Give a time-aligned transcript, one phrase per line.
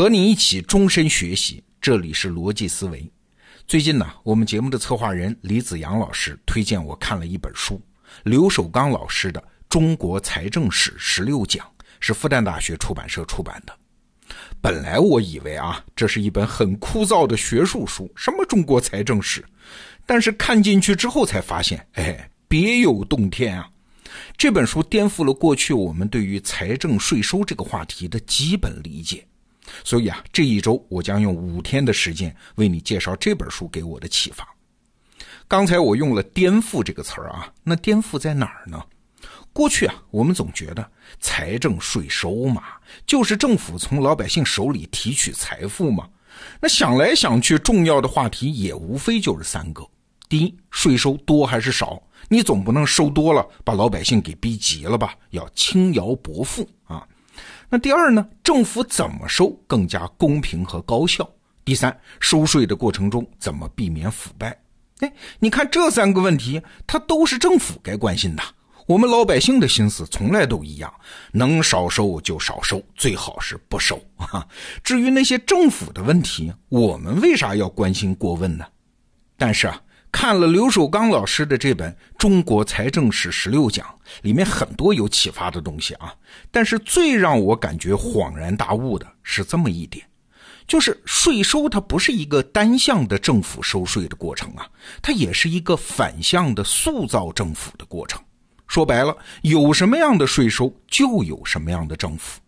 [0.00, 3.06] 和你一起终身学习，这里是逻辑思维。
[3.66, 7.78] 最近呢，我们节目的策划人李子阳老师推荐我看了一本书，
[8.22, 11.66] 刘守刚老师的《中国财政史十六讲》，
[12.00, 13.76] 是复旦大学出版社出版的。
[14.58, 19.44] 本来我以为啊，这是一本很枯燥的学术书，什么中国财政史，
[20.06, 23.68] 但是看进去之后才发现，哎，别有洞天啊！
[24.38, 29.22] 这本书颠覆了过去我们对于财政税收这个话题的基本理解。
[29.84, 34.46] 所以啊，这一周我将用五天的时间为你介绍这本书给我的启发。
[35.48, 38.80] 刚才我用了“颠覆”这个词儿啊，那颠覆在哪儿呢？
[39.52, 42.62] 过去啊，我们总觉得财政税收嘛，
[43.04, 46.08] 就是政府从老百姓手里提取财富嘛。
[46.60, 49.84] 那想来想去，重要的话题也无非就是三个：
[50.28, 52.00] 第一，税收多还是少？
[52.28, 55.16] 你总不能收多了，把老百姓给逼急了吧？
[55.30, 56.68] 要轻徭薄赋。
[57.72, 58.28] 那第二呢？
[58.42, 61.28] 政府怎么收更加公平和高效？
[61.64, 64.60] 第三，收税的过程中怎么避免腐败？
[64.98, 68.42] 哎，你看这三个问题，它都是政府该关心的。
[68.88, 70.92] 我们老百姓的心思从来都一样，
[71.30, 74.44] 能少收就少收，最好是不收啊。
[74.82, 78.66] 至于那些政府的问题，我们为啥要关心过问呢？
[79.38, 79.80] 但是啊。
[80.12, 83.86] 看了刘守刚老师的这本《中国财政史十六讲》，
[84.22, 86.12] 里面很多有启发的东西啊。
[86.50, 90.04] 但是最让我感觉恍然大悟的是这么一点，
[90.66, 94.68] 就是税收它不是一个单向的政府收税的过程啊，
[95.00, 98.20] 它也是一个反向的塑造政府的过程。
[98.66, 102.40] 说白了，有什么样的税收，就有什么样的政府。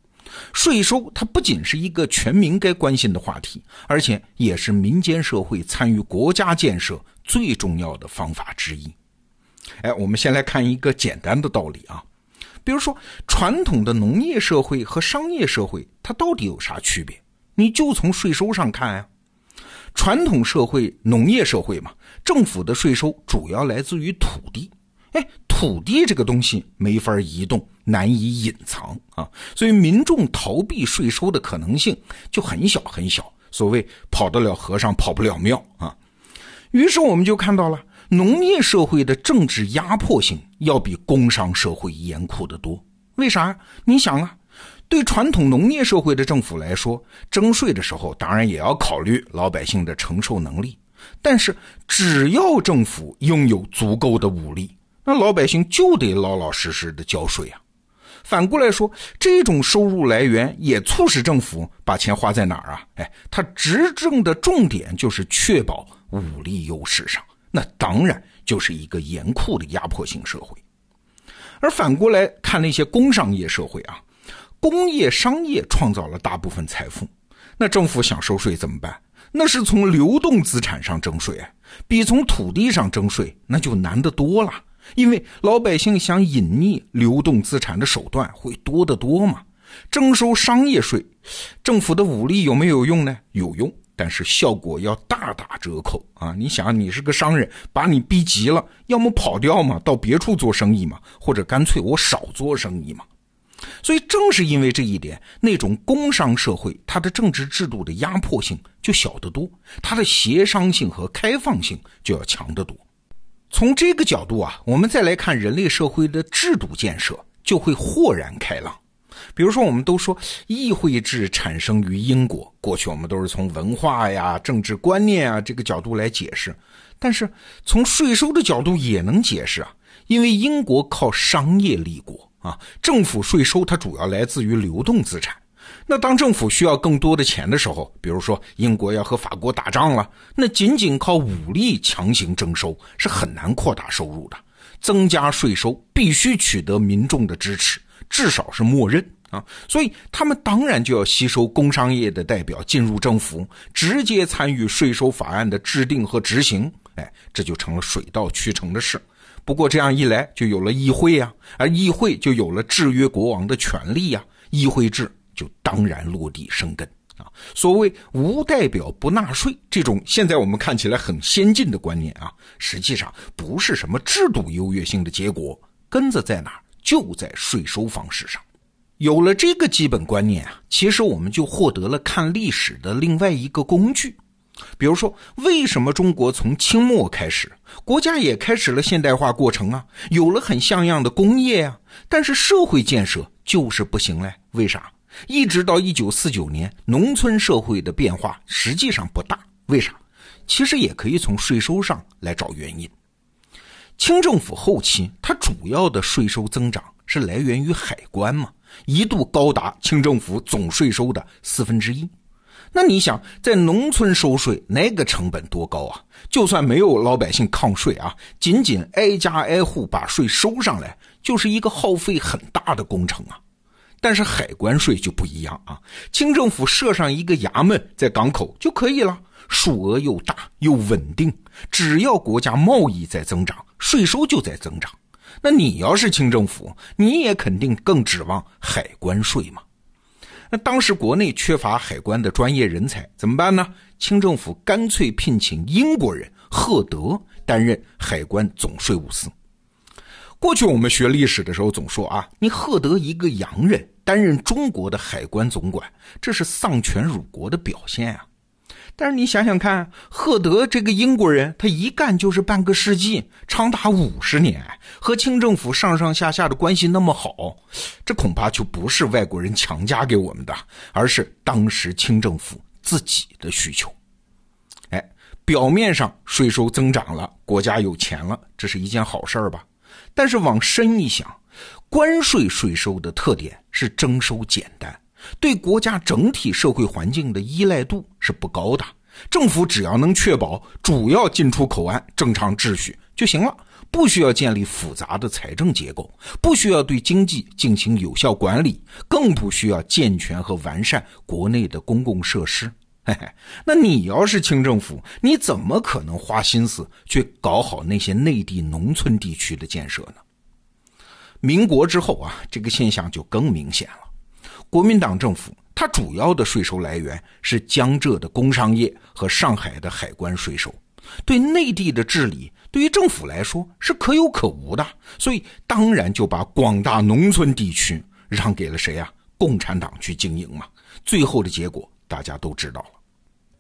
[0.53, 8.93] 税收它不仅是一个全民该关心的话题，而且也是民间社会参与国家建设最重要的方法之一。
[9.83, 12.03] 哎，我们先来看一个简单的道理啊，
[12.65, 17.21] 比如说传统的农业社会和商业社会，它到底有啥区别？
[17.55, 19.07] 你就从税收上看呀。
[19.95, 21.93] 传统社会、农业社会嘛，
[22.25, 24.71] 政府的税收主要来自于土地。
[25.13, 31.97] 哎，土地这个东西没法移动，难以隐藏啊，所以民众逃避税收的可能性
[32.31, 33.31] 就很小很小。
[33.51, 35.95] 所谓跑得了和尚跑不了庙啊。
[36.71, 37.79] 于是我们就看到了
[38.09, 42.83] 农业社会的政治压迫性要比工商社会严酷得多。
[43.17, 43.55] 为啥？
[43.85, 44.35] 你想啊，
[44.89, 50.79] 对传统农业社会的政府来说，征税的时候当然也要考虑老百姓的承受能力，
[51.21, 51.55] 但是
[51.87, 54.75] 只要政府拥有足够的武力。
[55.05, 57.61] 那老百姓就得老老实实的交税啊。
[58.25, 62.83] 反过来说，这种收入来源也促使政府把钱花在哪儿啊？
[62.95, 70.57] 哎，他执政的重点就是确保武力优势上，那当然就是一个严酷的压迫性社会。
[71.61, 74.01] 而反过来看那些工商业社会啊，
[74.59, 77.09] 工业商业创造了大部分财富，
[77.57, 78.95] 那政府想收税怎么办？
[79.31, 81.43] 那是从流动资产上征税，
[81.87, 84.53] 比从土地上征税那就难得多了。
[84.95, 89.43] 因为老百姓想隐匿流动资产的手段会多得多嘛？
[89.91, 91.05] 征收商业税，
[91.65, 93.17] 政府的武力有没有用呢？
[93.33, 96.35] 有用，但是效果要大打折扣啊！
[96.37, 103.05] 你想，你是个商人，把你逼急了，要么跑掉嘛，到别处做生意嘛，或者干脆我少做生意嘛。
[103.83, 109.49] 所以正是因为这一点，那种工商社会，它的政治制度的压迫性就小得多，
[109.81, 112.77] 它的协商性和开放性就要强得多。
[113.53, 118.75] 从这个角度啊，我们再来看人类社会的制度建设，就会豁然开朗。
[119.35, 126.57] 比如说，我们都说议会制产生于英国，过去我们都是从文化呀、政治观念啊这个角度来解释，
[126.99, 127.31] 但是
[127.63, 129.71] 从税收的角度也能解释啊，
[130.07, 135.37] 因为英国靠商业立国啊，政府税收它主要来自于流动资产。
[135.93, 144.37] 那当政府需要更多的钱的时候，比如说英国要和法国打仗了，那仅仅靠武力强行征收是很难扩大收入的。
[144.81, 149.45] 增加税收必须取得民众的支持，至少是默认啊。
[149.69, 156.73] 所以他们当然就要吸收工商业的代表进入政府，直接参与税收法案的制定和执行。
[156.95, 158.99] 哎，这就成了水到渠成的事。
[159.45, 164.25] 不过这样一来，就有了议会呀，而议会就有了制约国王的权利呀。
[164.49, 165.15] 议会制。
[165.43, 167.27] 就当然落地生根啊！
[167.53, 176.53] 所谓无代表不纳税这种现在我们看起来很先进的观念啊，实际上不是什么制度优越性的结果，根子在哪？
[176.81, 178.41] 就在税收方式上。
[178.99, 184.17] 有了这个基本观念啊，其实我们就获得了看历史的另外一个工具。
[184.79, 187.51] 比如说，为什么中国从清末开始，
[187.85, 194.33] 国家也开始了现代化过程啊，有了很像样的工业啊，但是社会建设就是不行嘞？
[194.53, 194.93] 为啥？
[195.29, 199.39] 一直到一九四九年，农村社会的变化实际上不大。
[199.67, 199.95] 为啥？
[200.47, 202.89] 其实也可以从税收上来找原因。
[203.97, 208.51] 清政府后期，它主要的税收增长是来源于海关嘛，
[208.87, 212.09] 一度高达清政府总税收的四分之一。
[212.73, 216.01] 那你想，在农村收税，那个成本多高啊？
[216.31, 223.39] 就算没有老百姓抗税啊，仅仅挨家挨户把税收上来，就是一个耗费很大的工程啊。
[224.03, 229.17] 但是海关税就不一样啊，清政府设上一个衙门在港口就可以了，
[229.49, 231.33] 数额又大又稳定，
[231.71, 234.91] 只要国家贸易在增长，税收就在增长。
[235.41, 239.63] 那你要是清政府，你也肯定更指望海关税嘛。
[240.51, 243.73] 那当时国内缺乏海关的专业人才，怎么办呢？
[244.01, 247.17] 清政府干脆聘请英国人赫德
[247.47, 249.31] 担任海关总税务司。
[250.39, 258.27] 过去我们学历史的时候总说啊，你赫德一个洋人担任中国的海关总管，这是丧权辱国的表现啊。
[258.95, 264.63] 但是你想想看，赫德这个英国人，他一干就是半个世纪，长达五十年，
[265.01, 267.57] 和清政府上上下下的关系那么好，
[268.05, 270.55] 这恐怕就不是外国人强加给我们的，
[270.93, 273.91] 而是当时清政府自己的需求。
[274.91, 275.03] 哎，
[275.47, 279.65] 表面上税收增长了，国家有钱了，这是一件好事儿吧？
[280.13, 281.35] 但是往深一想，
[281.93, 284.99] 关税税收的特点是征收简单。
[285.39, 288.85] 对国家整体社会环境的依赖度是不高的，
[289.29, 293.55] 政府只要能确保主要进出口岸正常秩序就行了，
[293.91, 296.11] 不需要建立复杂的财政结构，
[296.41, 302.73] 不需要对经济进行有效管理，更不需要健全和完善国内的公共设施。
[303.05, 303.29] 嘿嘿，
[303.67, 310.15] 那你要是清政府，你怎么可能花心思去搞好那些内地农村地区的建设呢？
[311.45, 314.09] 民国之后啊，这个现象就更明显了。
[314.71, 320.73] 国民党政府，它主要的税收来源是江浙的工商业和上海的海关税收，
[321.25, 324.87] 对内地的治理，对于政府来说是可有可无的，
[325.19, 329.13] 所以当然就把广大农村地区让给了谁啊？
[329.37, 330.65] 共产党去经营嘛。
[331.05, 333.01] 最后的结果大家都知道了。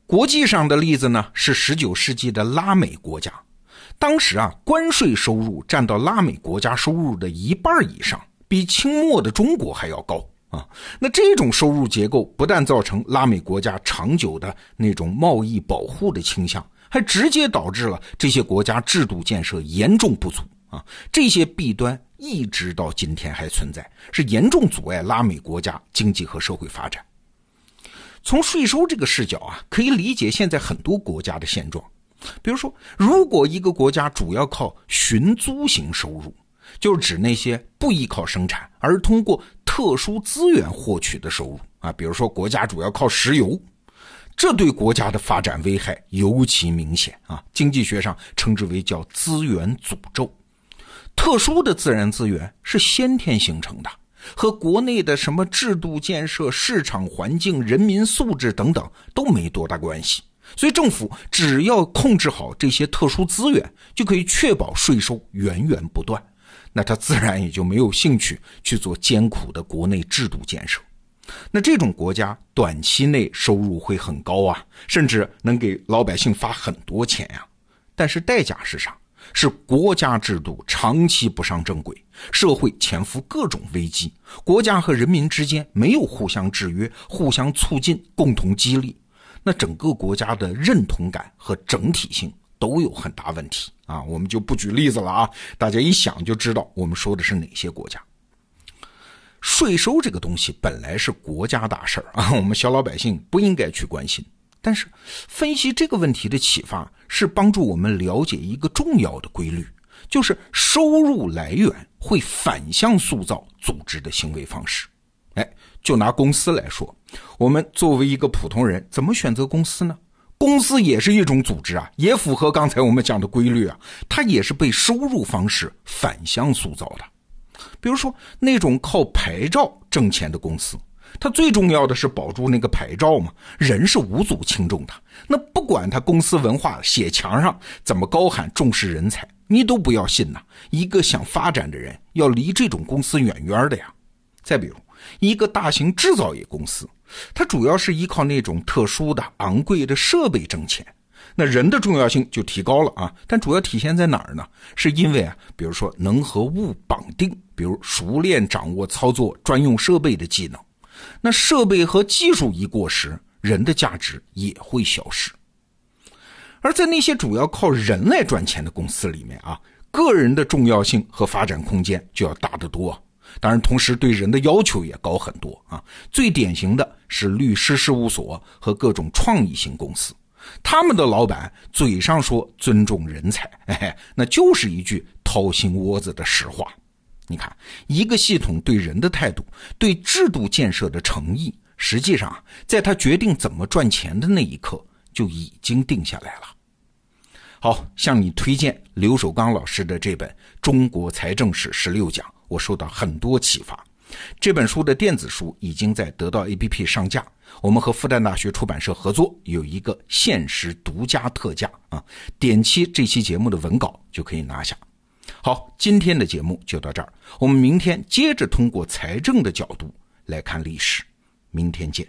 [0.07, 3.33] 国际上的例子呢，是十九世纪的拉美国家，
[4.03, 10.29] 当时啊，关税收入占到拉美国家收入的一半以上，比清末的中国还要高。
[10.51, 10.69] 啊，
[10.99, 20.85] 那这种收入结构不但造成拉美国家长久的那种贸易保护的倾向，还直接导致了这些国家制度建设严重不足啊！
[21.13, 27.01] 这些弊端一直到今天还存在，是严重阻碍拉美国家经济和社会发展。
[28.25, 31.85] 从税收这个视角啊，可以理解现在很多国家的现状。
[32.43, 36.35] 比如说，如果一个国家主要靠寻租型收入，
[36.81, 43.61] 就是指那些不依靠生产而通过特殊资源获取的收入啊，比如说国家主要靠石油，
[44.37, 47.43] 这对国家的发展危害尤其明显啊。
[47.53, 50.33] 经济学上称之为叫资源诅咒。
[51.15, 53.91] 特殊的自然资源是先天形成的，
[54.35, 60.23] 和国内的什么制度建设、市场环境、人民素质等等都没多大关系。
[60.57, 66.23] 所以政府只要控制好这些特殊资源，就可以确保税收源源不断。
[66.73, 70.81] 那他自然也就没有兴趣去做艰苦的国内制度建设。
[71.51, 77.47] 那这种国家短期内收入会很高啊，甚至能给老百姓发很多钱呀。
[77.95, 78.97] 但是代价是啥？
[79.33, 81.97] 是国家制度长期不上正轨，
[82.33, 84.13] 社会潜伏各种危机，
[84.43, 88.97] 国家和人民之间没有互相制约、互相促进、共同激励，
[89.43, 92.33] 那整个国家的认同感和整体性。
[92.59, 94.01] 都有很大问题啊！
[94.05, 98.01] 我们就不举例子了啊，大家一想就知道我们说的是哪些国家。
[99.41, 104.25] 税收这个东西本来是国家大事儿啊，我们小老百姓不应该去关心。
[104.61, 104.87] 但是
[105.27, 109.67] 分析这个问题的启发是帮助我们了解一个重要的规律，
[110.09, 111.69] 就是收入来源
[111.99, 114.87] 会反向塑造组织的行为方式。
[115.83, 116.95] 就拿公司来说，
[117.39, 119.99] 我们作为一个普通人，怎么选择公司呢？
[120.39, 127.05] 公司也是一种组织啊，也符合刚才我们讲的规律啊，它也是被收入方式反向塑造的。
[127.81, 130.77] 比如说那种靠牌照挣钱的公司，
[131.21, 134.93] 它最重要的是保住那个牌照嘛，人是无足轻重的。
[135.29, 140.41] 那不管他公司文化写墙上怎么高喊重视人才，你都不要信呐。
[140.71, 143.93] 一个想发展的人要离这种公司远远的呀。
[144.43, 144.75] 再比如
[145.21, 146.89] 一个大型制造业公司。
[147.35, 150.87] 它主要是依靠那种特殊的、昂贵的设备挣钱，
[151.35, 153.13] 那人的重要性就提高了啊。
[153.27, 154.47] 但主要体现在哪儿呢？
[154.77, 160.59] 是因为啊，比如说能和物绑定，比如熟练掌握操作专用设备的技能。
[161.21, 165.31] 那设备和技术一过时，人的价值也会消失。
[166.61, 172.97] 而在那些主要靠人来赚钱的公司里面啊，个人的重要性和发展空间就要大得多。
[173.41, 175.83] 当然，同时对人的要求也高很多啊。
[176.11, 180.15] 最典型的是律师事务所和各种创意型公司，
[180.63, 186.73] 他们的老板嘴上说尊重人才，哎， 那就是一句掏心窝子的实话。
[187.29, 187.55] 你看，
[187.87, 189.45] 一个系统对人的态度，
[189.79, 192.37] 对制度建设的诚意，实际上
[192.67, 196.43] 在他决定怎么赚钱的那一刻就已经定下来了。
[197.61, 200.29] 好，向你推荐刘守刚老师的这本
[200.61, 202.27] 《中国财政史十六讲》。
[202.49, 203.85] 我受到很多启发，
[204.39, 207.27] 这本书的电子书已经在得到 APP 上架。
[207.61, 212.03] 我们和复旦大学出版社合作，有一个限时独家特价啊！
[212.39, 214.75] 点击这期节目的文稿就可以拿下。
[215.43, 219.93] 好，今天的节目就到这儿，我们明天接着通过财政的角度
[220.27, 221.05] 来看历史，
[221.51, 222.07] 明天见。